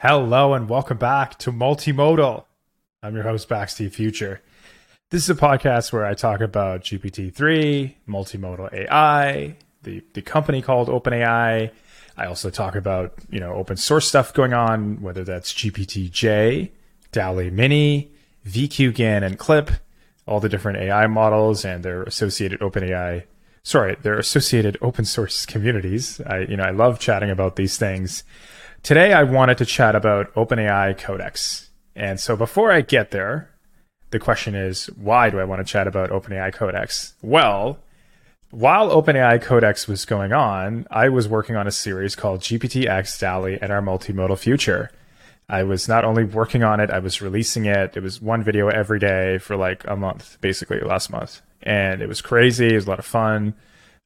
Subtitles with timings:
[0.00, 2.44] Hello and welcome back to Multimodal.
[3.02, 3.88] I'm your host, Bakz T.
[3.88, 4.40] Future.
[5.10, 10.86] This is a podcast where I talk about GPT-3, multimodal AI, the, the company called
[10.86, 11.72] OpenAI.
[12.16, 16.70] I also talk about, you know, open source stuff going on, whether that's GPT-J,
[17.10, 18.12] DALL-E Mini,
[18.46, 19.68] VQGAN and Clip,
[20.28, 23.24] all the different AI models and their associated OpenAI,
[23.64, 26.20] sorry, their associated open source communities.
[26.20, 28.22] I, you know, I love chatting about these things.
[28.82, 31.70] Today, I wanted to chat about OpenAI Codex.
[31.94, 33.50] And so before I get there,
[34.10, 37.14] the question is, why do I want to chat about OpenAI Codex?
[37.20, 37.80] Well,
[38.50, 43.58] while OpenAI Codex was going on, I was working on a series called GPTX DALL-E
[43.60, 44.90] and Our Multimodal Future.
[45.50, 47.96] I was not only working on it, I was releasing it.
[47.96, 51.42] It was one video every day for like a month, basically last month.
[51.62, 52.72] And it was crazy.
[52.72, 53.54] It was a lot of fun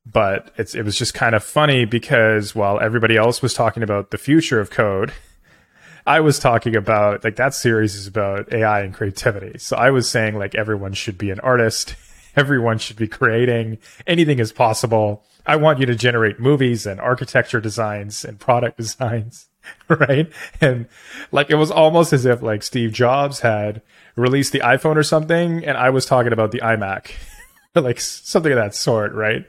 [0.05, 4.11] but it's it was just kind of funny because while everybody else was talking about
[4.11, 5.13] the future of code,
[6.07, 9.59] I was talking about like that series is about AI and creativity.
[9.59, 11.95] So I was saying like everyone should be an artist,
[12.37, 15.25] everyone should be creating, anything is possible.
[15.47, 19.49] I want you to generate movies and architecture designs and product designs,
[19.89, 20.33] right?
[20.61, 20.89] And
[21.31, 23.83] like it was almost as if like Steve Jobs had
[24.17, 27.13] released the iPhone or something and I was talking about the iMac.
[27.77, 29.47] like something of that sort, right?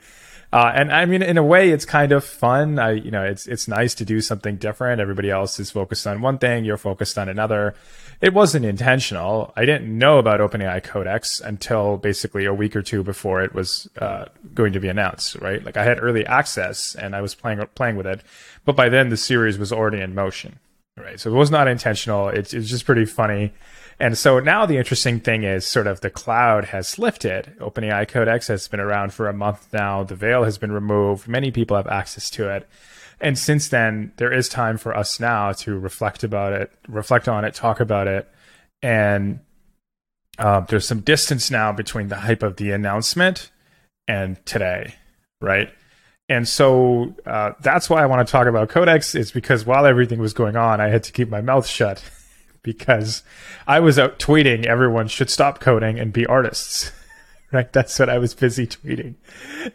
[0.54, 2.78] Uh, and I mean, in a way, it's kind of fun.
[2.78, 5.02] I, you know, it's it's nice to do something different.
[5.02, 7.74] Everybody else is focused on one thing, you're focused on another.
[8.22, 9.52] It wasn't intentional.
[9.56, 13.90] I didn't know about OpenAI Codex until basically a week or two before it was
[13.98, 15.38] uh, going to be announced.
[15.38, 15.64] Right?
[15.66, 18.22] Like I had early access and I was playing playing with it,
[18.64, 20.60] but by then the series was already in motion.
[20.96, 21.20] Right?
[21.20, 22.28] So it was not intentional.
[22.28, 23.54] It's it's just pretty funny.
[24.04, 27.56] And so now the interesting thing is sort of the cloud has lifted.
[27.62, 30.04] OpenAI Codex has been around for a month now.
[30.04, 31.26] The veil has been removed.
[31.26, 32.68] Many people have access to it.
[33.22, 37.46] And since then, there is time for us now to reflect about it, reflect on
[37.46, 38.30] it, talk about it.
[38.82, 39.40] And
[40.38, 43.52] uh, there's some distance now between the hype of the announcement
[44.06, 44.96] and today,
[45.40, 45.70] right?
[46.28, 50.20] And so uh, that's why I want to talk about Codex, is because while everything
[50.20, 52.04] was going on, I had to keep my mouth shut
[52.64, 53.24] because
[53.68, 56.92] I was out tweeting everyone should stop coding and be artists.
[57.52, 57.72] right?
[57.72, 59.16] That's what I was busy tweeting.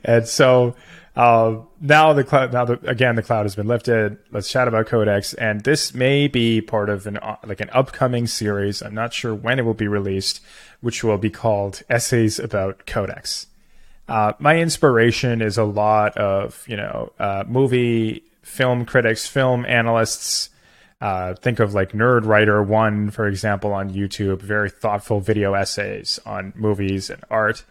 [0.04, 0.74] And so
[1.18, 4.18] uh, now the cloud, now the, again, the cloud has been lifted.
[4.30, 5.34] Let's chat about Codex.
[5.34, 8.82] And this may be part of an, uh, like an upcoming series.
[8.82, 10.40] I'm not sure when it will be released,
[10.80, 13.46] which will be called Essays About Codex.
[14.08, 20.50] Uh, my inspiration is a lot of, you know, uh, movie, film critics, film analysts,
[21.00, 26.18] uh, think of like Nerd Writer One, for example, on YouTube, very thoughtful video essays
[26.26, 27.64] on movies and art.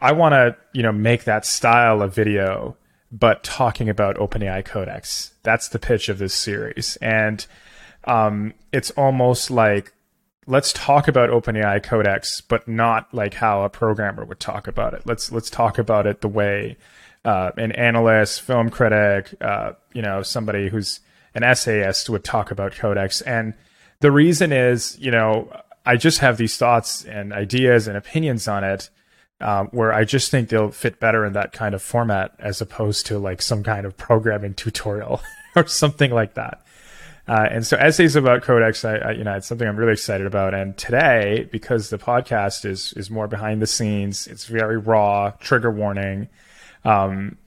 [0.00, 2.76] I want to, you know, make that style of video,
[3.12, 5.32] but talking about OpenAI Codex.
[5.44, 7.46] That's the pitch of this series, and
[8.04, 9.92] um, it's almost like
[10.46, 15.02] let's talk about OpenAI Codex, but not like how a programmer would talk about it.
[15.04, 16.76] Let's let's talk about it the way
[17.24, 21.00] uh, an analyst, film critic, uh, you know, somebody who's
[21.34, 23.20] an essayist would talk about Codex.
[23.22, 23.54] And
[24.00, 25.48] the reason is, you know,
[25.84, 28.90] I just have these thoughts and ideas and opinions on it
[29.40, 33.06] um, where I just think they'll fit better in that kind of format as opposed
[33.06, 35.20] to like some kind of programming tutorial
[35.56, 36.64] or something like that.
[37.28, 40.26] Uh, and so essays about Codex, I, I, you know, it's something I'm really excited
[40.26, 40.54] about.
[40.54, 45.70] And today, because the podcast is is more behind the scenes, it's very raw, trigger
[45.70, 46.28] warning.
[46.84, 47.38] Um,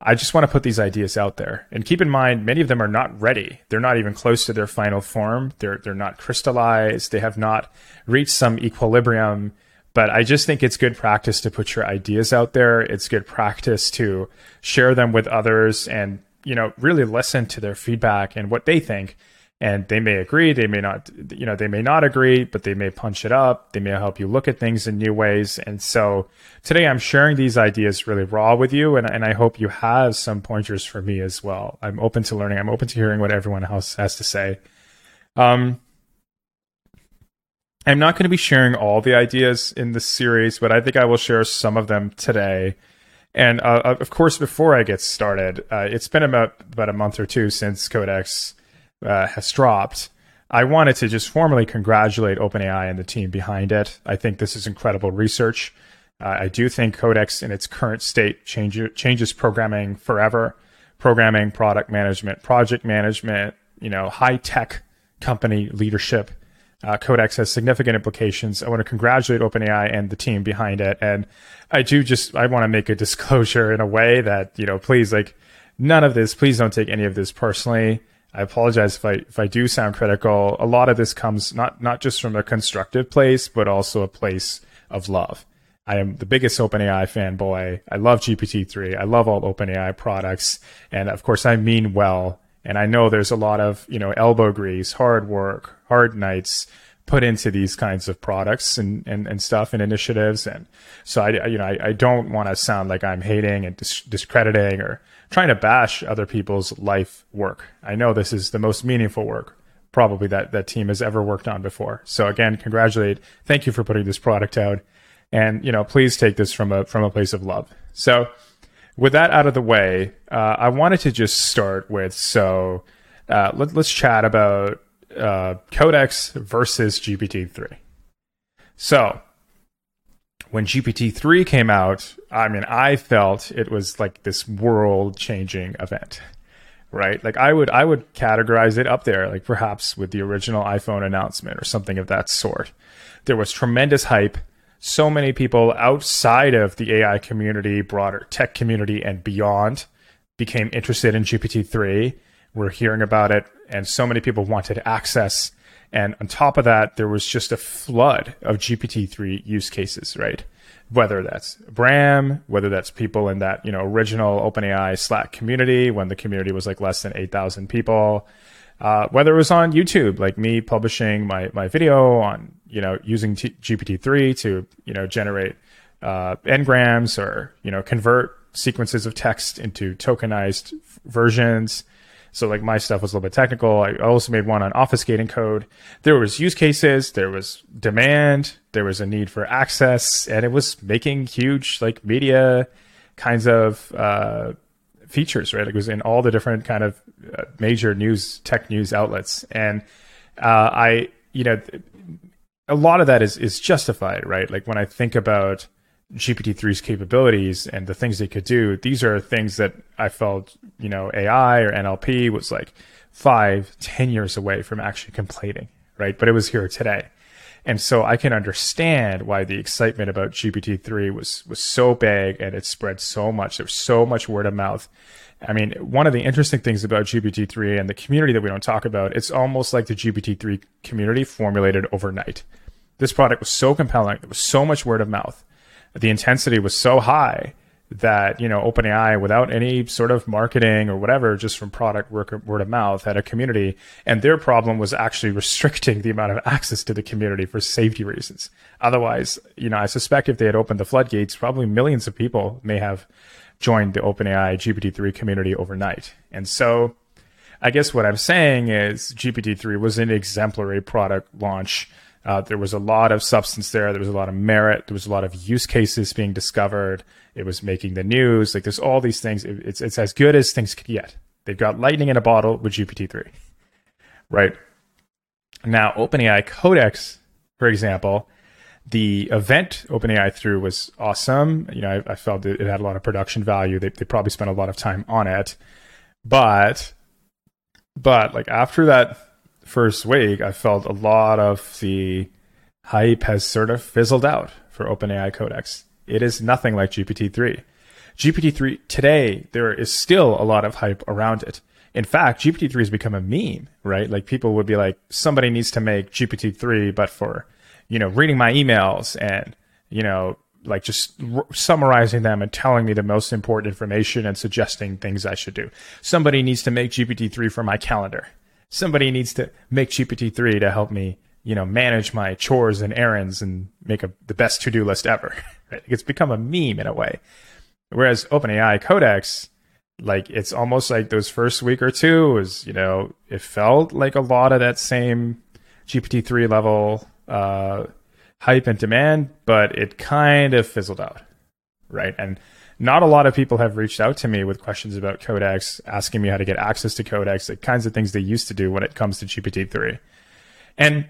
[0.00, 1.66] I just want to put these ideas out there.
[1.72, 3.60] And keep in mind, many of them are not ready.
[3.68, 5.52] They're not even close to their final form.
[5.58, 7.10] They're, they're not crystallized.
[7.10, 7.72] They have not
[8.06, 9.52] reached some equilibrium.
[9.94, 12.80] But I just think it's good practice to put your ideas out there.
[12.80, 14.28] It's good practice to
[14.60, 18.78] share them with others and, you know, really listen to their feedback and what they
[18.78, 19.16] think
[19.60, 22.74] and they may agree they may not you know they may not agree but they
[22.74, 23.72] may punch it up.
[23.72, 25.58] They may help you look at things in new ways.
[25.58, 26.28] And so
[26.62, 30.14] today i'm sharing these ideas really raw with you and, and i hope you have
[30.16, 31.78] some pointers for me as well.
[31.82, 32.58] I'm open to learning.
[32.58, 34.58] I'm open to hearing what everyone else has to say.
[35.34, 35.80] Um,
[37.86, 40.96] i'm not going to be sharing all the ideas in this series but i think
[40.96, 42.76] i will share some of them today.
[43.34, 47.18] And uh, of course before i get started uh, it's been about about a month
[47.18, 48.54] or two since codex
[49.04, 50.10] uh, has dropped.
[50.50, 53.98] I wanted to just formally congratulate OpenAI and the team behind it.
[54.06, 55.74] I think this is incredible research.
[56.20, 60.56] Uh, I do think Codex in its current state change, changes programming forever.
[60.98, 64.82] Programming, product management, project management, you know, high tech
[65.20, 66.32] company leadership.
[66.82, 68.64] Uh, Codex has significant implications.
[68.64, 70.98] I want to congratulate OpenAI and the team behind it.
[71.00, 71.26] And
[71.70, 74.78] I do just, I want to make a disclosure in a way that, you know,
[74.78, 75.36] please, like,
[75.78, 78.00] none of this, please don't take any of this personally.
[78.38, 80.56] I apologize if I if I do sound critical.
[80.60, 84.08] A lot of this comes not not just from a constructive place, but also a
[84.08, 85.44] place of love.
[85.88, 87.80] I am the biggest OpenAI fanboy.
[87.90, 88.96] I love GPT-3.
[88.96, 90.60] I love all OpenAI products,
[90.92, 92.38] and of course, I mean well.
[92.64, 96.68] And I know there's a lot of you know elbow grease, hard work, hard nights
[97.06, 100.46] put into these kinds of products and, and, and stuff and initiatives.
[100.46, 100.66] And
[101.04, 104.02] so I, you know, I, I don't want to sound like I'm hating and dis-
[104.02, 105.00] discrediting or
[105.30, 107.64] trying to bash other people's life work.
[107.82, 109.58] I know this is the most meaningful work
[109.92, 112.02] probably that that team has ever worked on before.
[112.04, 113.18] So again, congratulate.
[113.44, 114.80] Thank you for putting this product out.
[115.32, 117.68] And you know, please take this from a from a place of love.
[117.92, 118.28] So
[118.96, 122.84] with that out of the way, uh, I wanted to just start with so
[123.28, 124.80] uh, let, us chat about
[125.16, 127.76] uh, Codex versus GPT-3.
[128.76, 129.20] So
[130.50, 136.20] when GPT-3 came out, I mean, I felt it was like this world-changing event,
[136.90, 137.22] right?
[137.22, 141.04] Like I would I would categorize it up there, like perhaps with the original iPhone
[141.04, 142.72] announcement or something of that sort.
[143.26, 144.38] There was tremendous hype.
[144.80, 149.86] So many people outside of the AI community, broader tech community, and beyond
[150.36, 152.14] became interested in GPT-3.
[152.54, 155.50] We're hearing about it, and so many people wanted access
[155.92, 160.44] and on top of that, there was just a flood of GPT-3 use cases, right?
[160.90, 166.08] Whether that's Bram, whether that's people in that, you know, original OpenAI Slack community when
[166.08, 168.26] the community was like less than 8,000 people,
[168.80, 172.98] uh, whether it was on YouTube, like me publishing my, my video on, you know,
[173.02, 175.56] using T- GPT-3 to, you know, generate
[176.02, 181.84] uh, n-grams or, you know, convert sequences of text into tokenized f- versions.
[182.32, 183.82] So like my stuff was a little bit technical.
[183.82, 185.66] I also made one on obfuscating code.
[186.02, 190.52] There was use cases, there was demand, there was a need for access, and it
[190.52, 192.68] was making huge like media
[193.16, 194.52] kinds of uh,
[195.06, 195.52] features.
[195.54, 197.00] Right, it was in all the different kind of
[197.36, 199.82] uh, major news tech news outlets, and
[200.38, 201.60] uh, I you know
[202.68, 204.26] a lot of that is is justified.
[204.26, 205.66] Right, like when I think about
[206.14, 210.88] GPT-3's capabilities and the things they could do, these are things that I felt, you
[210.88, 212.72] know, AI or NLP was like
[213.12, 215.68] five, ten years away from actually completing,
[215.98, 216.18] right?
[216.18, 217.08] But it was here today.
[217.64, 222.54] And so I can understand why the excitement about GPT-3 was was so big and
[222.54, 223.58] it spread so much.
[223.58, 224.88] There's so much word of mouth.
[225.46, 228.62] I mean, one of the interesting things about GPT-3 and the community that we don't
[228.62, 232.42] talk about, it's almost like the GPT-3 community formulated overnight.
[232.96, 234.18] This product was so compelling.
[234.20, 235.44] There was so much word of mouth
[235.98, 237.54] the intensity was so high
[237.90, 242.46] that you know OpenAI, without any sort of marketing or whatever, just from product word,
[242.46, 246.40] word of mouth, had a community, and their problem was actually restricting the amount of
[246.44, 248.50] access to the community for safety reasons.
[248.80, 252.60] Otherwise, you know, I suspect if they had opened the floodgates, probably millions of people
[252.62, 253.06] may have
[253.58, 256.14] joined the OpenAI GPT-3 community overnight.
[256.30, 256.94] And so,
[257.60, 261.90] I guess what I'm saying is GPT-3 was an exemplary product launch
[262.28, 263.90] uh, there was a lot of substance there.
[263.90, 264.86] There was a lot of merit.
[264.86, 267.02] There was a lot of use cases being discovered.
[267.34, 268.54] It was making the news.
[268.54, 269.46] Like there's all these things.
[269.46, 271.16] It, it's it's as good as things could get.
[271.46, 273.28] They've got lightning in a bottle with GPT-3,
[274.28, 274.54] right?
[275.64, 277.18] Now, OpenAI Codex,
[277.58, 278.28] for example,
[278.84, 281.66] the event OpenAI threw was awesome.
[281.72, 283.78] You know, I, I felt it, it, had a lot of production value.
[283.78, 285.56] They, they probably spent a lot of time on it,
[286.26, 286.92] but
[287.96, 289.16] but like after that
[289.68, 292.28] first week, I felt a lot of the
[292.86, 295.84] hype has sort of fizzled out for OpenAI Codex.
[296.06, 297.62] It is nothing like GPT-3.
[298.16, 301.60] GPT-3 today, there is still a lot of hype around it.
[301.94, 304.10] In fact, GPT-3 has become a meme, right?
[304.10, 307.46] Like people would be like, somebody needs to make GPT-3, but for,
[307.88, 309.54] you know, reading my emails and,
[309.90, 314.36] you know, like just r- summarizing them and telling me the most important information and
[314.36, 315.70] suggesting things I should do.
[316.02, 318.28] Somebody needs to make GPT-3 for my calendar
[318.68, 323.40] somebody needs to make GPT-3 to help me, you know, manage my chores and errands
[323.42, 325.34] and make a, the best to-do list ever.
[325.86, 327.20] It's become a meme in a way.
[327.90, 329.50] Whereas OpenAI Codex,
[330.00, 334.14] like it's almost like those first week or two was, you know, it felt like
[334.14, 335.42] a lot of that same
[335.86, 337.84] GPT-3 level uh,
[338.40, 341.20] hype and demand, but it kind of fizzled out,
[341.90, 342.14] right?
[342.18, 342.40] And
[342.78, 346.22] not a lot of people have reached out to me with questions about Codex, asking
[346.22, 348.70] me how to get access to Codex, the kinds of things they used to do
[348.70, 349.98] when it comes to GPT-3.
[350.76, 351.06] And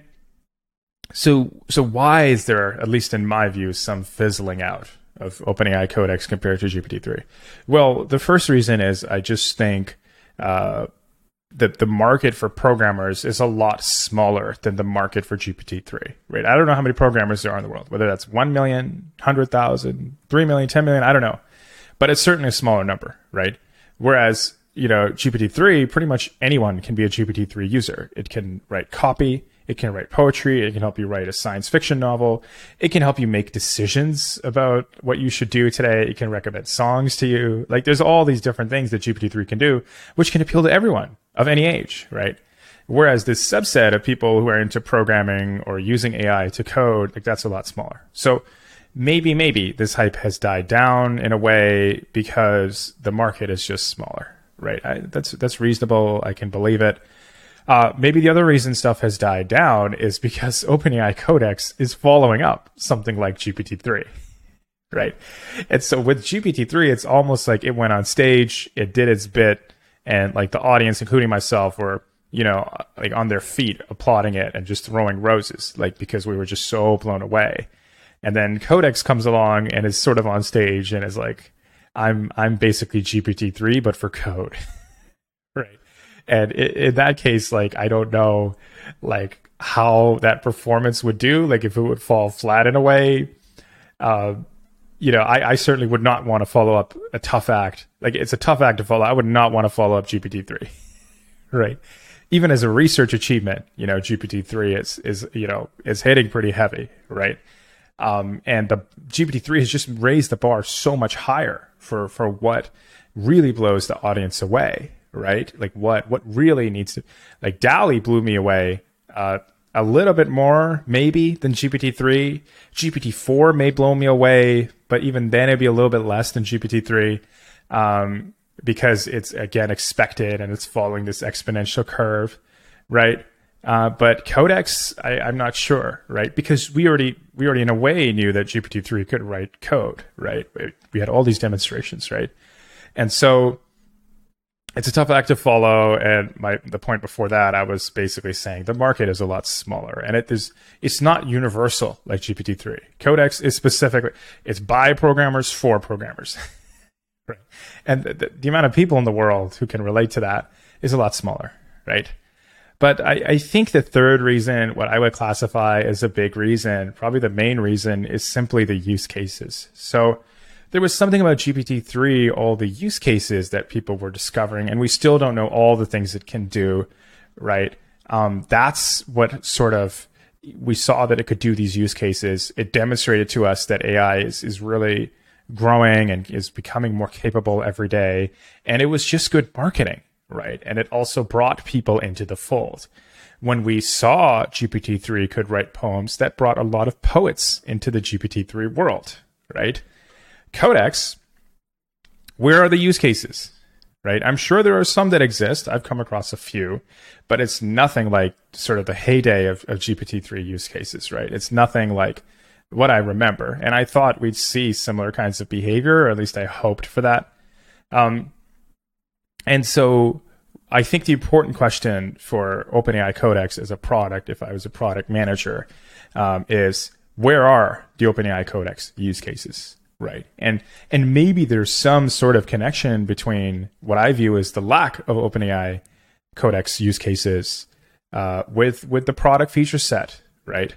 [1.12, 5.90] so, so why is there, at least in my view, some fizzling out of OpenAI
[5.90, 7.24] Codex compared to GPT-3?
[7.66, 9.96] Well, the first reason is I just think
[10.38, 10.86] uh,
[11.54, 16.46] that the market for programmers is a lot smaller than the market for GPT-3, right?
[16.46, 19.12] I don't know how many programmers there are in the world, whether that's 1 million,
[19.18, 21.40] 100,000, 3 million, 10 million, I don't know
[21.98, 23.58] but it's certainly a smaller number, right?
[23.98, 28.10] Whereas you know, GPT-3, pretty much anyone can be a GPT-3 user.
[28.16, 31.68] It can write copy, it can write poetry, it can help you write a science
[31.68, 32.44] fiction novel,
[32.78, 36.68] it can help you make decisions about what you should do today, it can recommend
[36.68, 37.66] songs to you.
[37.68, 39.82] Like there's all these different things that GPT-3 can do,
[40.14, 42.38] which can appeal to everyone of any age, right?
[42.86, 47.24] Whereas this subset of people who are into programming or using AI to code, like
[47.24, 48.06] that's a lot smaller.
[48.12, 48.44] So
[48.98, 53.86] maybe, maybe this hype has died down in a way because the market is just
[53.86, 54.84] smaller, right?
[54.84, 56.20] I, that's that's reasonable.
[56.26, 57.00] I can believe it.
[57.68, 62.42] Uh, maybe the other reason stuff has died down is because OpenAI Codex is following
[62.42, 64.06] up something like GPT-3,
[64.92, 65.14] right?
[65.70, 69.74] And so with GPT-3, it's almost like it went on stage, it did its bit,
[70.04, 74.54] and like the audience, including myself, were you know like on their feet applauding it
[74.54, 77.68] and just throwing roses, like because we were just so blown away.
[78.22, 81.52] And then Codex comes along and is sort of on stage and is like,
[81.94, 84.56] I'm I'm basically GPT three, but for code,
[85.56, 85.78] right?
[86.26, 88.56] And in, in that case, like I don't know,
[89.02, 93.30] like how that performance would do, like if it would fall flat in a way.
[93.98, 94.34] Uh,
[95.00, 97.86] you know, I, I certainly would not want to follow up a tough act.
[98.00, 99.04] Like it's a tough act to follow.
[99.04, 100.68] I would not want to follow up GPT three,
[101.52, 101.78] right?
[102.30, 106.30] Even as a research achievement, you know, GPT three is is you know is hitting
[106.30, 107.38] pretty heavy, right?
[107.98, 108.78] Um, and the
[109.08, 112.70] GPT-3 has just raised the bar so much higher for, for what
[113.16, 115.52] really blows the audience away, right?
[115.58, 117.02] Like what, what really needs to,
[117.42, 118.82] like DALL-E blew me away,
[119.14, 119.38] uh,
[119.74, 122.42] a little bit more maybe than GPT-3.
[122.74, 126.44] GPT-4 may blow me away, but even then it'd be a little bit less than
[126.44, 127.20] GPT-3.
[127.70, 132.38] Um, because it's again expected and it's following this exponential curve,
[132.88, 133.24] right?
[133.64, 136.34] Uh, but Codex, I, am not sure, right?
[136.34, 140.04] Because we already we already in a way knew that GPT three could write code,
[140.16, 140.46] right?
[140.92, 142.30] We had all these demonstrations, right?
[142.94, 143.60] And so
[144.76, 145.96] it's a tough act to follow.
[145.96, 149.46] And my the point before that, I was basically saying the market is a lot
[149.46, 152.80] smaller, and it is it's not universal like GPT three.
[153.00, 154.10] Codex is specifically
[154.44, 156.38] it's by programmers for programmers,
[157.28, 157.38] right?
[157.84, 160.92] And the, the amount of people in the world who can relate to that is
[160.92, 161.52] a lot smaller,
[161.84, 162.12] right?
[162.78, 166.92] But I, I think the third reason, what I would classify as a big reason,
[166.92, 169.68] probably the main reason, is simply the use cases.
[169.74, 170.22] So
[170.70, 174.86] there was something about GPT-3, all the use cases that people were discovering, and we
[174.86, 176.86] still don't know all the things it can do,
[177.36, 177.74] right?
[178.10, 180.06] Um, that's what sort of
[180.60, 182.52] we saw that it could do these use cases.
[182.56, 185.12] It demonstrated to us that AI is, is really
[185.52, 188.30] growing and is becoming more capable every day.
[188.64, 190.62] And it was just good marketing right?
[190.64, 192.88] And it also brought people into the fold.
[193.40, 198.00] When we saw GPT-3 could write poems, that brought a lot of poets into the
[198.00, 199.18] GPT-3 world,
[199.54, 199.80] right?
[200.52, 201.16] Codex,
[202.36, 203.52] where are the use cases?
[204.04, 204.24] Right?
[204.24, 205.68] I'm sure there are some that exist.
[205.68, 206.80] I've come across a few,
[207.26, 211.30] but it's nothing like sort of the heyday of, of GPT-3 use cases, right?
[211.30, 212.22] It's nothing like
[212.70, 213.58] what I remember.
[213.62, 217.00] And I thought we'd see similar kinds of behavior, or at least I hoped for
[217.00, 217.32] that.
[217.90, 218.32] Um,
[219.48, 220.22] and so
[220.70, 224.70] I think the important question for OpenAI Codex as a product, if I was a
[224.70, 225.66] product manager,
[226.14, 229.76] um, is where are the OpenAI Codex use cases?
[230.00, 230.26] Right.
[230.38, 230.62] And
[230.92, 235.16] and maybe there's some sort of connection between what I view as the lack of
[235.16, 235.80] OpenAI
[236.36, 237.66] Codex use cases
[238.12, 240.74] uh, with with the product feature set, right?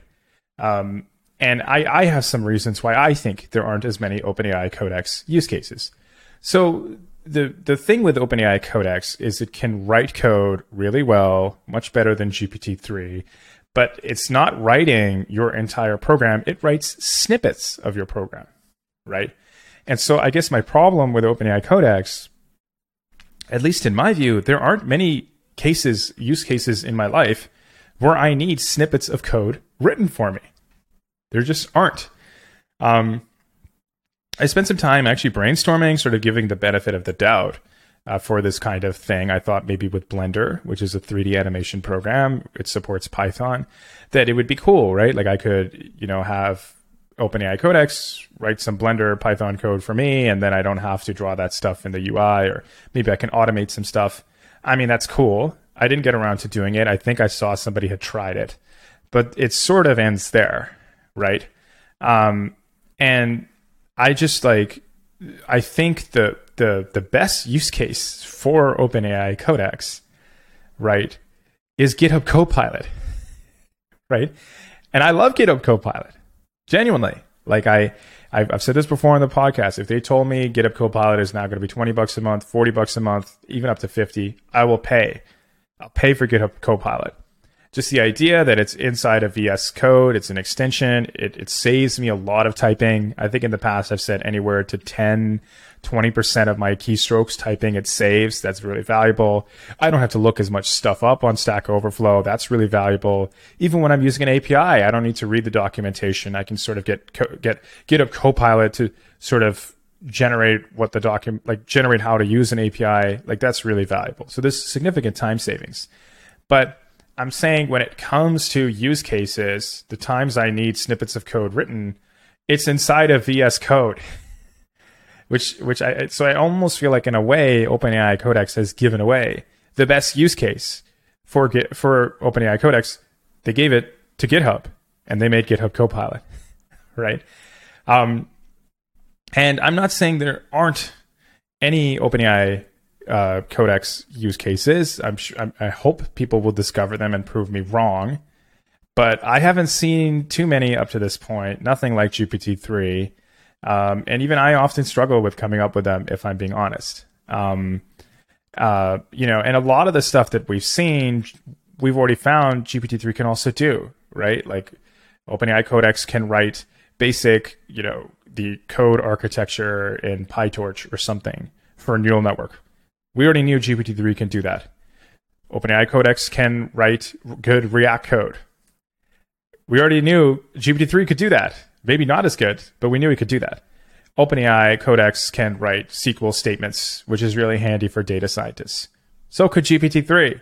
[0.58, 1.06] Um,
[1.40, 5.24] and I, I have some reasons why I think there aren't as many OpenAI Codex
[5.28, 5.92] use cases.
[6.40, 11.94] So the the thing with OpenAI Codex is it can write code really well, much
[11.94, 13.24] better than GPT-3,
[13.74, 16.44] but it's not writing your entire program.
[16.46, 18.48] It writes snippets of your program,
[19.06, 19.32] right?
[19.88, 22.30] And so I guess my problem with OpenAI Codex,
[23.50, 27.50] at least in my view, there aren't many cases, use cases in my life
[28.00, 30.42] where I need snippets of code written for me.
[31.32, 32.10] There just aren't.
[32.80, 33.22] Um,
[34.42, 37.60] I spent some time actually brainstorming, sort of giving the benefit of the doubt
[38.08, 39.30] uh, for this kind of thing.
[39.30, 43.68] I thought maybe with Blender, which is a 3D animation program, it supports Python,
[44.10, 45.14] that it would be cool, right?
[45.14, 46.74] Like I could, you know, have
[47.20, 51.14] OpenAI Codex write some Blender Python code for me, and then I don't have to
[51.14, 52.64] draw that stuff in the UI, or
[52.96, 54.24] maybe I can automate some stuff.
[54.64, 55.56] I mean, that's cool.
[55.76, 56.88] I didn't get around to doing it.
[56.88, 58.58] I think I saw somebody had tried it,
[59.12, 60.76] but it sort of ends there,
[61.14, 61.46] right?
[62.00, 62.56] Um,
[62.98, 63.48] and
[64.02, 64.82] I just like
[65.48, 70.02] I think the the the best use case for OpenAI Codex,
[70.80, 71.16] right,
[71.78, 72.88] is GitHub Copilot,
[74.10, 74.34] right?
[74.92, 76.14] And I love GitHub Copilot.
[76.66, 77.16] Genuinely,
[77.46, 77.94] Like I,
[78.32, 79.78] I've, I've said this before on the podcast.
[79.78, 82.44] If they told me GitHub Copilot is now going to be 20 bucks a month,
[82.44, 85.22] 40 bucks a month, even up to 50, I will pay.
[85.80, 87.14] I'll pay for GitHub Copilot.
[87.72, 92.00] Just the idea that it's inside of VS Code, it's an extension, it, it saves
[92.00, 93.14] me a lot of typing.
[93.18, 95.42] I think in the past I've said anywhere to 10
[95.84, 98.42] 20% of my keystrokes typing it saves.
[98.42, 99.48] That's really valuable.
[99.80, 102.22] I don't have to look as much stuff up on Stack Overflow.
[102.24, 103.32] That's really valuable.
[103.60, 106.36] Even when I'm using an API, I don't need to read the documentation.
[106.36, 107.12] I can sort of get,
[107.42, 109.76] get, GitHub Copilot to sort of
[110.06, 113.22] generate what the document, like generate how to use an API.
[113.26, 114.28] Like that's really valuable.
[114.28, 115.88] So there's significant time savings.
[116.48, 116.81] But
[117.18, 121.54] I'm saying when it comes to use cases, the times I need snippets of code
[121.54, 121.98] written,
[122.48, 124.00] it's inside of VS Code
[125.32, 129.00] which which I so I almost feel like in a way OpenAI Codex has given
[129.00, 130.84] away the best use case
[131.24, 133.00] for for OpenAI Codex.
[133.44, 134.66] They gave it to GitHub
[135.08, 136.22] and they made GitHub Copilot,
[136.98, 137.22] right?
[137.88, 138.30] Um,
[139.34, 140.92] and I'm not saying there aren't
[141.62, 142.66] any OpenAI
[143.12, 145.02] uh, Codex use cases.
[145.04, 148.20] I'm sure, I hope people will discover them and prove me wrong,
[148.96, 151.62] but I haven't seen too many up to this point.
[151.62, 153.14] Nothing like GPT three.
[153.64, 157.06] Um, and even I often struggle with coming up with them, if I'm being honest.
[157.28, 157.82] Um,
[158.58, 161.26] uh, you know, and a lot of the stuff that we've seen,
[161.80, 164.46] we've already found GPT-3 can also do, right?
[164.48, 164.72] Like
[165.30, 166.66] OpenAI Codex can write
[166.98, 172.62] basic, you know, the code architecture in PyTorch or something for a neural network.
[173.14, 174.72] We already knew GPT-3 can do that.
[175.52, 178.38] OpenAI Codex can write good React code.
[179.68, 181.56] We already knew GPT-3 could do that.
[181.84, 183.64] Maybe not as good, but we knew we could do that.
[184.18, 188.88] OpenAI Codex can write SQL statements, which is really handy for data scientists.
[189.30, 190.40] So could GPT-3,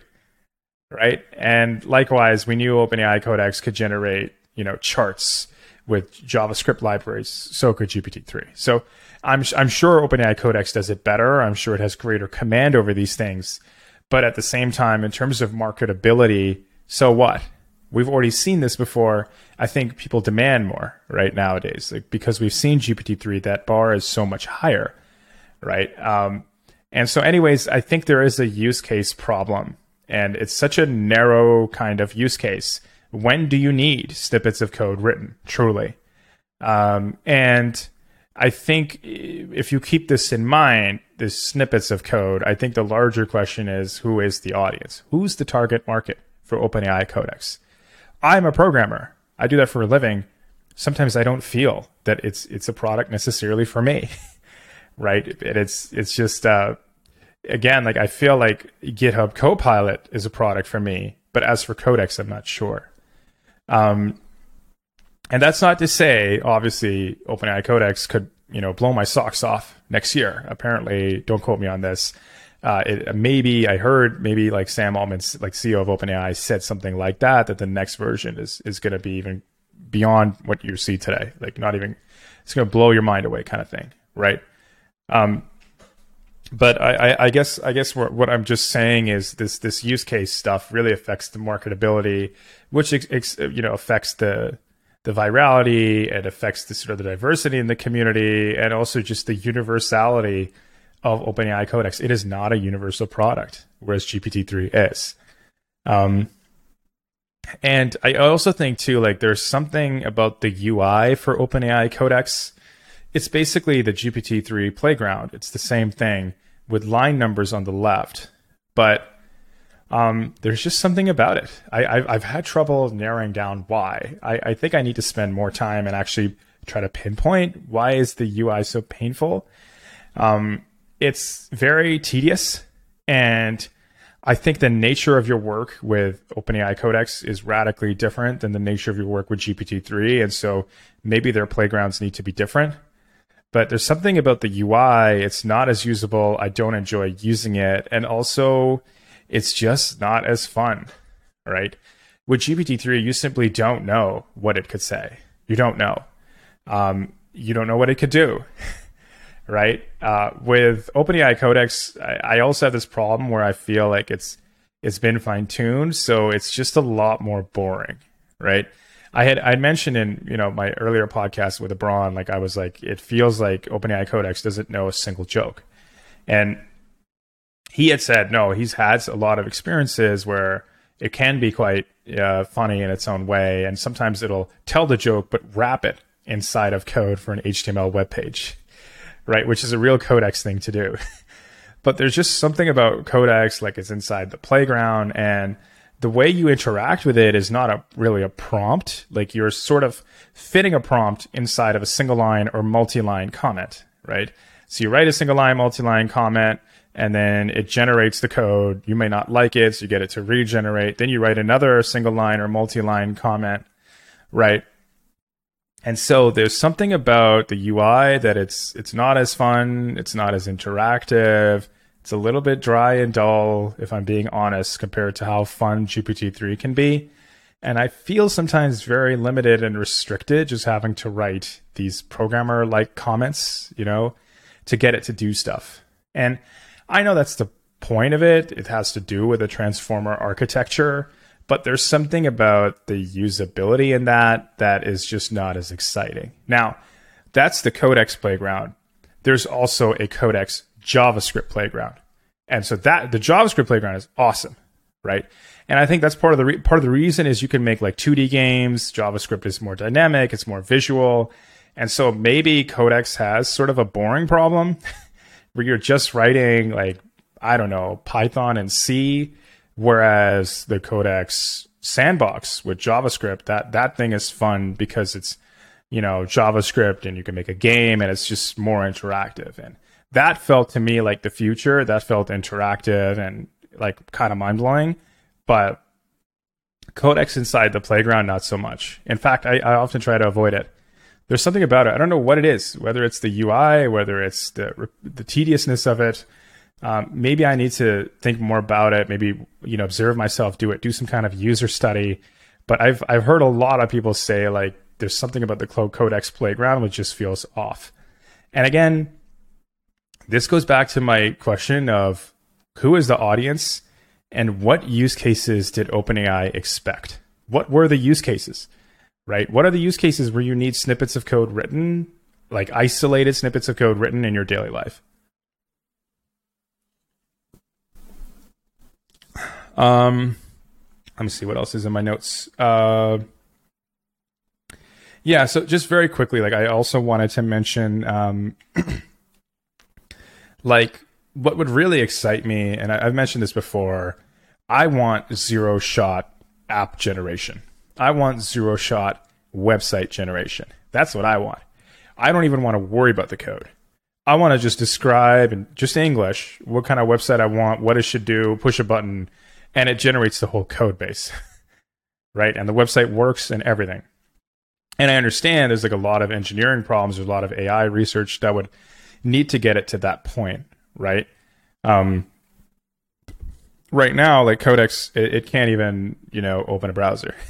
[0.92, 1.24] right?
[1.38, 5.48] And likewise, we knew OpenAI Codex could generate, you know, charts
[5.90, 7.30] with JavaScript libraries.
[7.30, 8.48] So could GPT-3.
[8.54, 8.84] So
[9.24, 11.42] I'm I'm sure OpenAI Codex does it better.
[11.42, 13.60] I'm sure it has greater command over these things.
[14.10, 17.44] But at the same time, in terms of marketability, so what?
[17.92, 19.28] we've already seen this before.
[19.58, 23.40] I think people demand more right nowadays, like, because we've seen GPT three.
[23.40, 24.96] That bar is so much higher,
[25.62, 25.98] right?
[26.00, 26.44] Um,
[26.92, 30.86] and so, anyways, I think there is a use case problem, and it's such a
[30.86, 32.82] narrow kind of use case.
[33.12, 35.36] When do you need snippets of code written?
[35.46, 35.96] Truly,
[36.62, 37.88] um, and
[38.36, 42.84] I think if you keep this in mind, the snippets of code, I think the
[42.84, 45.04] larger question is who is the audience?
[45.12, 47.60] Who's the target market for OpenAI Codex?
[48.24, 49.16] I'm a programmer.
[49.38, 50.24] I do that for a living.
[50.76, 54.10] Sometimes I don't feel that it's it's a product necessarily for me,
[54.98, 55.28] right?
[55.28, 56.76] And it's it's just uh,
[57.48, 61.76] again like I feel like GitHub Copilot is a product for me, but as for
[61.76, 62.89] Codex, I'm not sure.
[63.70, 64.20] Um,
[65.30, 69.80] and that's not to say, obviously, OpenAI Codex could you know blow my socks off
[69.90, 70.44] next year.
[70.48, 72.14] Apparently, don't quote me on this
[72.62, 76.98] uh, it, maybe I heard maybe like Sam Altman, like CEO of OpenAI, said something
[76.98, 79.42] like that that the next version is is going to be even
[79.90, 81.32] beyond what you see today.
[81.40, 81.96] Like not even
[82.44, 84.42] it's going to blow your mind away, kind of thing, right?
[85.08, 85.44] Um,
[86.52, 90.04] but I, I, I guess I guess what, I'm just saying is this this use
[90.04, 92.34] case stuff really affects the marketability,
[92.72, 94.58] which ex, you know affects the
[95.04, 96.12] the virality.
[96.12, 100.52] It affects the sort of the diversity in the community, and also just the universality
[101.04, 102.00] of OpenAI Codex.
[102.00, 105.16] It is not a universal product, whereas GPT-3 is.
[105.86, 106.30] Um,
[107.64, 112.54] and I also think too, like there's something about the UI for OpenAI Codex.
[113.14, 115.32] It's basically the GPT-3 playground.
[115.34, 116.34] It's the same thing
[116.68, 118.30] with line numbers on the left,
[118.76, 119.20] but
[119.92, 121.50] um, there's just something about it.
[121.72, 124.18] I, have had trouble narrowing down why.
[124.22, 126.36] I, I think I need to spend more time and actually
[126.68, 129.48] try to pinpoint why is the UI so painful.
[130.16, 130.64] Um,
[131.00, 132.64] it's very tedious
[133.08, 133.68] and
[134.24, 138.60] I think the nature of your work with OpenAI Codex is radically different than the
[138.60, 140.22] nature of your work with GPT-3.
[140.22, 140.68] And so
[141.04, 142.76] maybe their playgrounds need to be different.
[143.52, 146.38] But there's something about the UI, it's not as usable.
[146.40, 147.88] I don't enjoy using it.
[147.92, 148.84] And also,
[149.28, 150.88] it's just not as fun,
[151.46, 151.76] right?
[152.28, 155.18] With GPT-3, you simply don't know what it could say.
[155.48, 156.04] You don't know.
[156.68, 158.44] Um, you don't know what it could do.
[159.48, 159.84] right?
[160.02, 164.38] Uh, with OpenAI Codex, I, I, also have this problem where I feel like it's
[164.84, 167.98] it's been fine tuned, so it's just a lot more boring,
[168.40, 168.68] right?
[169.14, 172.56] I had I mentioned in you know my earlier podcast with Abron, like I was
[172.56, 175.64] like, it feels like OpenAI Codex doesn't know a single joke,
[176.28, 176.60] and
[177.72, 180.66] he had said no, he's had a lot of experiences where
[181.00, 184.98] it can be quite uh, funny in its own way, and sometimes it'll tell the
[184.98, 188.58] joke but wrap it inside of code for an HTML web page,
[189.26, 189.48] right?
[189.48, 190.98] Which is a real Codex thing to do.
[191.84, 195.58] but there's just something about Codex, like it's inside the playground, and
[196.00, 199.06] the way you interact with it is not a really a prompt.
[199.12, 203.30] Like you're sort of fitting a prompt inside of a single line or multi line
[203.30, 204.32] comment, right?
[204.68, 206.60] So you write a single line, multi line comment,
[206.96, 208.84] and then it generates the code.
[208.86, 210.98] You may not like it, so you get it to regenerate.
[210.98, 213.66] Then you write another single line or multi line comment,
[214.32, 214.64] right?
[215.84, 220.34] And so there's something about the UI that it's it's not as fun, it's not
[220.34, 221.68] as interactive,
[222.02, 225.88] it's a little bit dry and dull, if I'm being honest, compared to how fun
[225.88, 227.10] GPT-3 can be.
[227.62, 232.96] And I feel sometimes very limited and restricted just having to write these programmer like
[232.96, 234.16] comments, you know,
[234.66, 235.82] to get it to do stuff.
[236.16, 236.40] And
[236.88, 237.50] I know that's the
[237.82, 238.52] point of it.
[238.54, 241.10] It has to do with a transformer architecture,
[241.48, 246.32] but there's something about the usability in that that is just not as exciting.
[246.48, 246.78] Now,
[247.34, 248.74] that's the Codex playground.
[249.24, 251.96] There's also a Codex JavaScript playground.
[252.48, 254.56] And so that the JavaScript playground is awesome,
[255.04, 255.26] right?
[255.68, 257.64] And I think that's part of the re- part of the reason is you can
[257.64, 258.92] make like 2D games.
[258.92, 261.32] JavaScript is more dynamic, it's more visual,
[261.76, 264.78] and so maybe Codex has sort of a boring problem
[265.54, 266.98] where you're just writing like
[267.42, 269.36] I don't know Python and C,
[269.76, 275.38] whereas the Codex sandbox with JavaScript that that thing is fun because it's
[275.92, 279.76] you know JavaScript and you can make a game and it's just more interactive and
[280.12, 281.86] that felt to me like the future.
[281.86, 284.96] That felt interactive and like kind of mind blowing.
[285.46, 285.84] But
[286.96, 289.02] Codex inside the playground, not so much.
[289.06, 290.70] In fact, I, I often try to avoid it.
[291.28, 291.94] There's something about it.
[291.94, 295.86] I don't know what it is, whether it's the UI, whether it's the the tediousness
[295.86, 296.26] of it.
[296.82, 299.10] Um, maybe I need to think more about it.
[299.10, 302.22] Maybe you know, observe myself, do it, do some kind of user study.
[302.66, 306.32] But I've I've heard a lot of people say like there's something about the Codex
[306.32, 307.92] playground which just feels off.
[308.52, 309.19] And again,
[310.30, 312.32] this goes back to my question of
[312.78, 313.82] who is the audience
[314.32, 317.20] and what use cases did OpenAI expect?
[317.48, 318.68] What were the use cases?
[319.26, 319.50] Right?
[319.50, 322.08] What are the use cases where you need snippets of code written,
[322.52, 325.02] like isolated snippets of code written in your daily life?
[329.76, 330.36] Um,
[331.18, 332.50] let me see what else is in my notes.
[332.60, 333.20] Uh,
[335.24, 338.56] yeah, so just very quickly, like I also wanted to mention um,
[340.64, 344.18] like what would really excite me, and I, have mentioned this before,
[344.68, 346.34] I want zero shot
[346.70, 347.62] app generation.
[347.98, 350.68] I want zero shot website generation.
[350.92, 351.60] That's what I want.
[352.18, 353.70] I don't even want to worry about the code.
[354.26, 357.98] I want to just describe in just English what kind of website I want, what
[357.98, 359.30] it should do, push a button,
[359.74, 361.32] and it generates the whole code base.
[362.36, 362.56] right?
[362.56, 364.04] And the website works and everything.
[364.98, 367.86] And I understand there's like a lot of engineering problems, there's a lot of AI
[367.86, 368.70] research that would
[369.24, 371.28] need to get it to that point, right?
[371.84, 372.28] Um,
[373.92, 377.36] right now, like Codex, it, it can't even you know open a browser.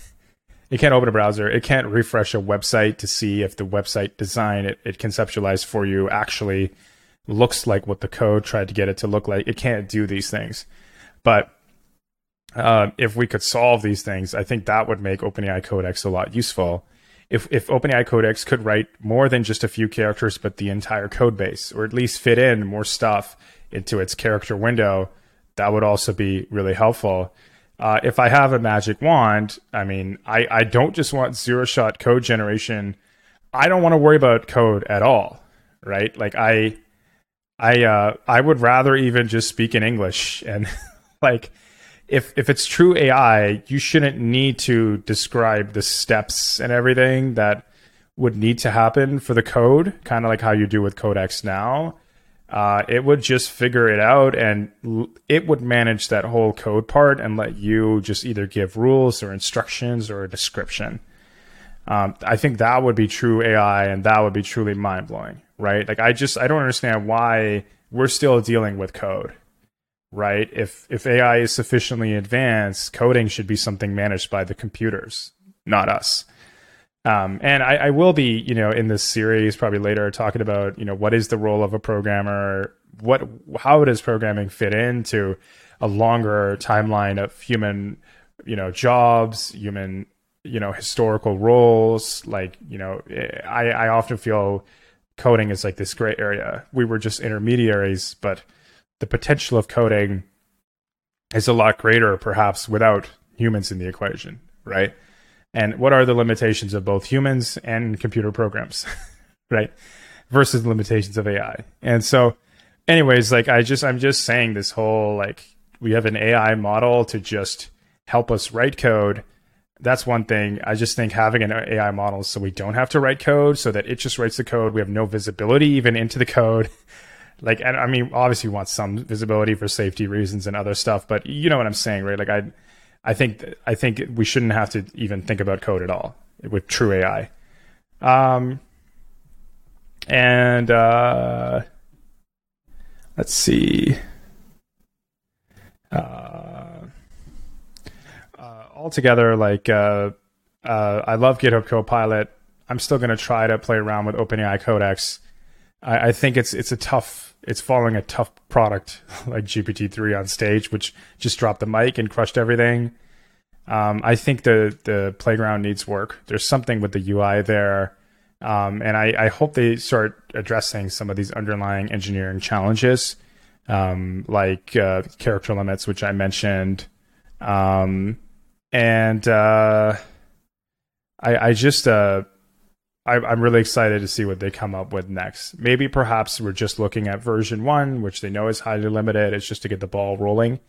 [0.70, 1.50] It can't open a browser.
[1.50, 5.84] It can't refresh a website to see if the website design it, it conceptualized for
[5.84, 6.72] you actually
[7.28, 9.48] looks like what the code tried to get it to look like.
[9.48, 10.68] It can't do these things.
[11.24, 11.50] But
[12.56, 16.10] uh, if we could solve these things, I think that would make OpenAI Codex a
[16.10, 16.86] lot useful
[17.30, 21.08] if if OpenAI Codex could write more than just a few characters, but the entire
[21.08, 23.38] code base, or at least fit in more stuff
[23.72, 25.10] into its character window,
[25.56, 27.34] that would also be really helpful.
[27.78, 31.64] Uh, if I have a magic wand, I mean, I, I don't just want zero
[31.66, 32.96] shot code generation.
[33.54, 35.42] I don't want to worry about code at all,
[35.86, 36.16] right?
[36.18, 36.78] Like I,
[37.58, 40.68] I, uh, I would rather even just speak in English and
[41.22, 41.52] like
[42.10, 47.66] if if it's true AI, you shouldn't need to describe the steps and everything that
[48.18, 51.44] would need to happen for the code, kind of like how you do with Codex
[51.44, 51.96] now.
[52.50, 56.88] Uh, it would just figure it out and l- it would manage that whole code
[56.88, 61.00] part and let you just either give rules or instructions or a description.
[61.88, 65.42] Um, I think that would be true AI and that would be truly mind blowing,
[65.60, 65.88] right?
[65.88, 69.34] Like, I just, I don't understand why we're still dealing with code
[70.12, 70.50] right?
[70.52, 75.32] If if AI is sufficiently advanced, coding should be something managed by the computers,
[75.66, 76.26] not us.
[77.06, 80.78] Um, and I, I, will be, you know, in this series probably later talking about,
[80.78, 82.76] you know, what is the role of a programmer?
[83.00, 85.38] What, how does programming fit into
[85.80, 87.98] a longer timeline of human,
[88.46, 90.08] you know, jobs, human,
[90.44, 92.26] you know, historical roles?
[92.26, 93.02] Like, you know,
[93.46, 94.66] I, I often feel
[95.16, 96.66] coding is like this gray area.
[96.74, 98.44] We were just intermediaries, but
[99.00, 100.24] the potential of coding
[101.34, 104.94] is a lot greater, perhaps without humans in the equation, right?
[105.54, 108.86] and what are the limitations of both humans and computer programs,
[109.52, 109.72] right?
[110.30, 111.64] Versus the limitations of AI.
[111.82, 112.38] And so,
[112.88, 115.44] anyways, like I just, I'm just saying this whole like
[115.80, 117.72] we have an AI model to just
[118.08, 119.24] help us write code.
[119.80, 120.60] That's one thing.
[120.64, 123.72] I just think having an AI model so we don't have to write code, so
[123.72, 124.74] that it just writes the code.
[124.74, 126.70] We have no visibility even into the code.
[127.42, 131.08] like, and I mean, obviously, we want some visibility for safety reasons and other stuff,
[131.08, 132.20] but you know what I'm saying, right?
[132.20, 132.44] Like, I
[133.04, 136.68] I think I think we shouldn't have to even think about code at all with
[136.68, 137.30] true AI.
[138.02, 138.60] Um,
[140.08, 141.62] and uh,
[143.18, 143.98] let's see.
[145.92, 146.86] Uh,
[148.38, 150.12] uh, altogether, like uh,
[150.64, 152.30] uh, I love GitHub Copilot.
[152.68, 155.20] I'm still going to try to play around with OpenAI Codex.
[155.82, 160.28] I, I think it's it's a tough it's following a tough product like GPT-3 on
[160.28, 162.92] stage, which just dropped the mic and crushed everything.
[163.68, 166.20] Um, I think the the playground needs work.
[166.26, 167.96] There's something with the UI there,
[168.42, 173.16] um, and I, I, hope they start addressing some of these underlying engineering challenges,
[173.68, 176.88] um, like uh, character limits, which I mentioned,
[177.42, 178.18] um,
[178.72, 179.98] and uh,
[181.20, 182.24] I, I just uh,
[183.10, 185.58] I, am really excited to see what they come up with next.
[185.58, 189.34] Maybe perhaps we're just looking at version one, which they know is highly limited.
[189.34, 190.60] It's just to get the ball rolling.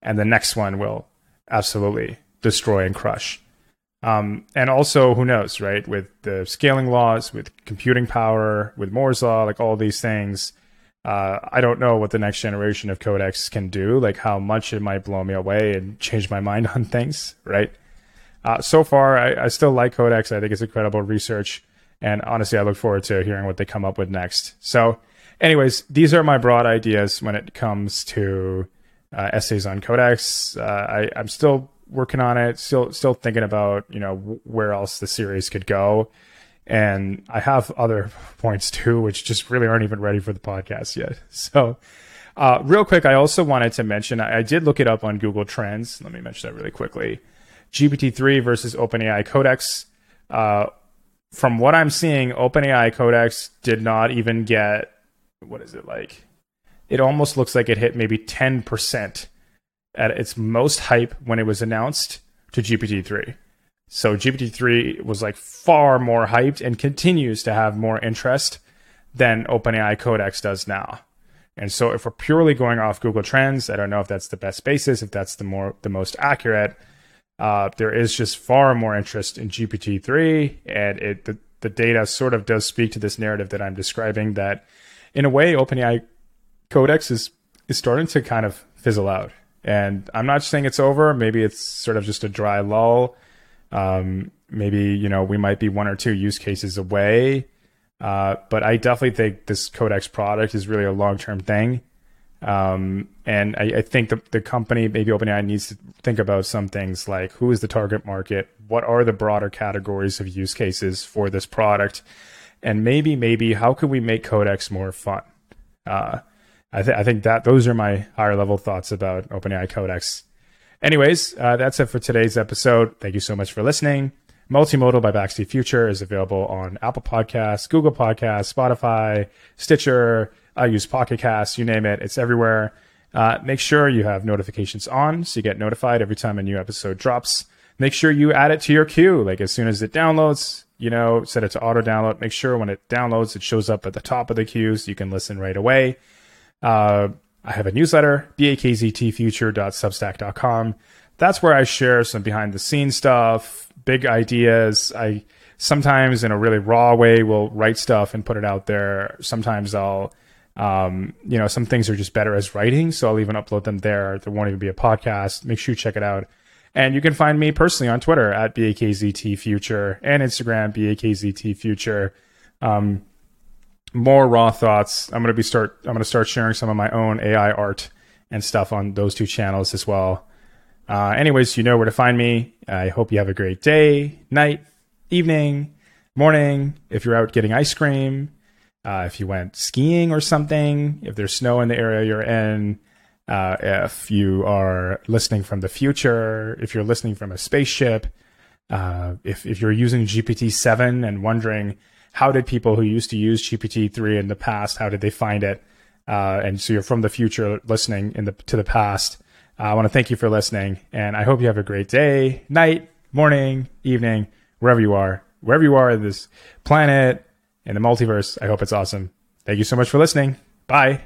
[0.00, 1.06] And the next one will
[1.50, 3.40] absolutely destroy and crush.
[4.02, 5.86] Um, and also, who knows, right?
[5.86, 10.52] With the scaling laws, with computing power, with Moore's law, like all these things,
[11.04, 14.72] uh, I don't know what the next generation of codex can do, like how much
[14.72, 17.72] it might blow me away and change my mind on things, right?
[18.44, 20.32] Uh, so far, I, I, still like Codex.
[20.32, 21.62] I think it's incredible research.
[22.02, 24.54] And honestly, I look forward to hearing what they come up with next.
[24.58, 24.98] So,
[25.40, 28.66] anyways, these are my broad ideas when it comes to
[29.16, 30.56] uh, essays on Codex.
[30.56, 34.98] Uh, I, I'm still working on it, still still thinking about you know where else
[34.98, 36.10] the series could go.
[36.66, 40.96] And I have other points too, which just really aren't even ready for the podcast
[40.96, 41.20] yet.
[41.30, 41.76] So,
[42.36, 45.18] uh, real quick, I also wanted to mention I, I, did look it up on
[45.18, 46.02] Google Trends.
[46.02, 47.20] Let me mention that really quickly.
[47.72, 49.86] GPT-3 versus OpenAI Codex.
[50.30, 50.66] Uh,
[51.32, 54.92] from what I'm seeing, OpenAI Codex did not even get
[55.40, 56.24] what is it like?
[56.88, 59.26] It almost looks like it hit maybe 10%
[59.94, 62.20] at its most hype when it was announced
[62.52, 63.34] to GPT-3.
[63.88, 68.58] So GPT-3 was like far more hyped and continues to have more interest
[69.14, 71.00] than OpenAI Codex does now.
[71.56, 74.38] And so if we're purely going off Google Trends, I don't know if that's the
[74.38, 76.74] best basis, if that's the more the most accurate,
[77.42, 82.34] uh, there is just far more interest in GPT-3, and it the, the data sort
[82.34, 84.34] of does speak to this narrative that I'm describing.
[84.34, 84.64] That,
[85.12, 86.04] in a way, OpenAI
[86.70, 87.30] Codex is
[87.66, 89.32] is starting to kind of fizzle out,
[89.64, 91.12] and I'm not saying it's over.
[91.14, 93.16] Maybe it's sort of just a dry lull.
[93.72, 97.48] Um, maybe you know we might be one or two use cases away,
[98.00, 101.80] uh, but I definitely think this Codex product is really a long term thing.
[102.42, 106.68] Um, and I, I, think the, the company, maybe OpenAI, needs to think about some
[106.68, 108.48] things like who is the target market?
[108.66, 112.02] What are the broader categories of use cases for this product?
[112.62, 115.22] And maybe, maybe, how can we make Codex more fun?
[115.86, 116.20] Uh,
[116.72, 120.24] I, th- I think that those are my higher level thoughts about OpenAI Codex.
[120.82, 122.98] Anyways, uh, that's it for today's episode.
[122.98, 124.12] Thank you so much for listening.
[124.50, 125.44] Multimodal by Bakz T.
[125.44, 131.64] Future is available on Apple Podcasts, Google Podcasts, Spotify, Stitcher, I use Pocket Cast, you
[131.64, 132.72] name it, it's everywhere.
[133.14, 136.58] Uh, make sure you have notifications on so you get notified every time a new
[136.58, 137.46] episode drops.
[137.78, 139.22] Make sure you add it to your queue.
[139.22, 142.20] Like as soon as it downloads, you know, set it to auto download.
[142.20, 144.90] Make sure when it downloads, it shows up at the top of the queue so
[144.90, 145.96] you can listen right away.
[146.62, 147.08] Uh,
[147.44, 150.74] I have a newsletter, bakztfuture.substack.com.
[151.18, 154.92] That's where I share some behind the scenes stuff, big ideas.
[154.96, 155.24] I
[155.58, 159.16] sometimes in a really raw way will write stuff and put it out there.
[159.20, 160.12] Sometimes I'll
[160.56, 163.78] um, you know, some things are just better as writing, so I'll even upload them
[163.78, 164.18] there.
[164.18, 165.44] There won't even be a podcast.
[165.44, 166.28] Make sure you check it out.
[166.74, 172.12] And you can find me personally on Twitter at BAKZTFuture and Instagram BAKZTFuture.
[172.60, 173.02] Um,
[173.92, 175.12] more raw thoughts.
[175.12, 175.78] I'm gonna be start.
[175.84, 177.90] I'm gonna start sharing some of my own AI art
[178.30, 180.26] and stuff on those two channels as well.
[180.88, 182.54] Uh, anyways, you know where to find me.
[182.66, 184.64] I hope you have a great day, night,
[185.10, 185.74] evening,
[186.16, 186.74] morning.
[186.90, 188.32] If you're out getting ice cream,
[188.84, 192.80] uh, if you went skiing or something, if there's snow in the area you're in,
[193.28, 198.06] uh, if you are listening from the future, if you're listening from a spaceship,
[198.70, 201.76] uh, if, if you're using GPT-7 and wondering
[202.12, 205.44] how did people who used to use GPT-3 in the past, how did they find
[205.44, 205.62] it?
[206.08, 209.22] Uh, and so you're from the future listening in the, to the past.
[209.58, 211.88] Uh, I want to thank you for listening and I hope you have a great
[211.88, 214.26] day, night, morning, evening,
[214.58, 216.28] wherever you are, wherever you are in this
[216.64, 217.24] planet,
[217.64, 218.38] in the multiverse.
[218.42, 219.10] I hope it's awesome.
[219.44, 220.36] Thank you so much for listening.
[220.66, 221.02] Bye.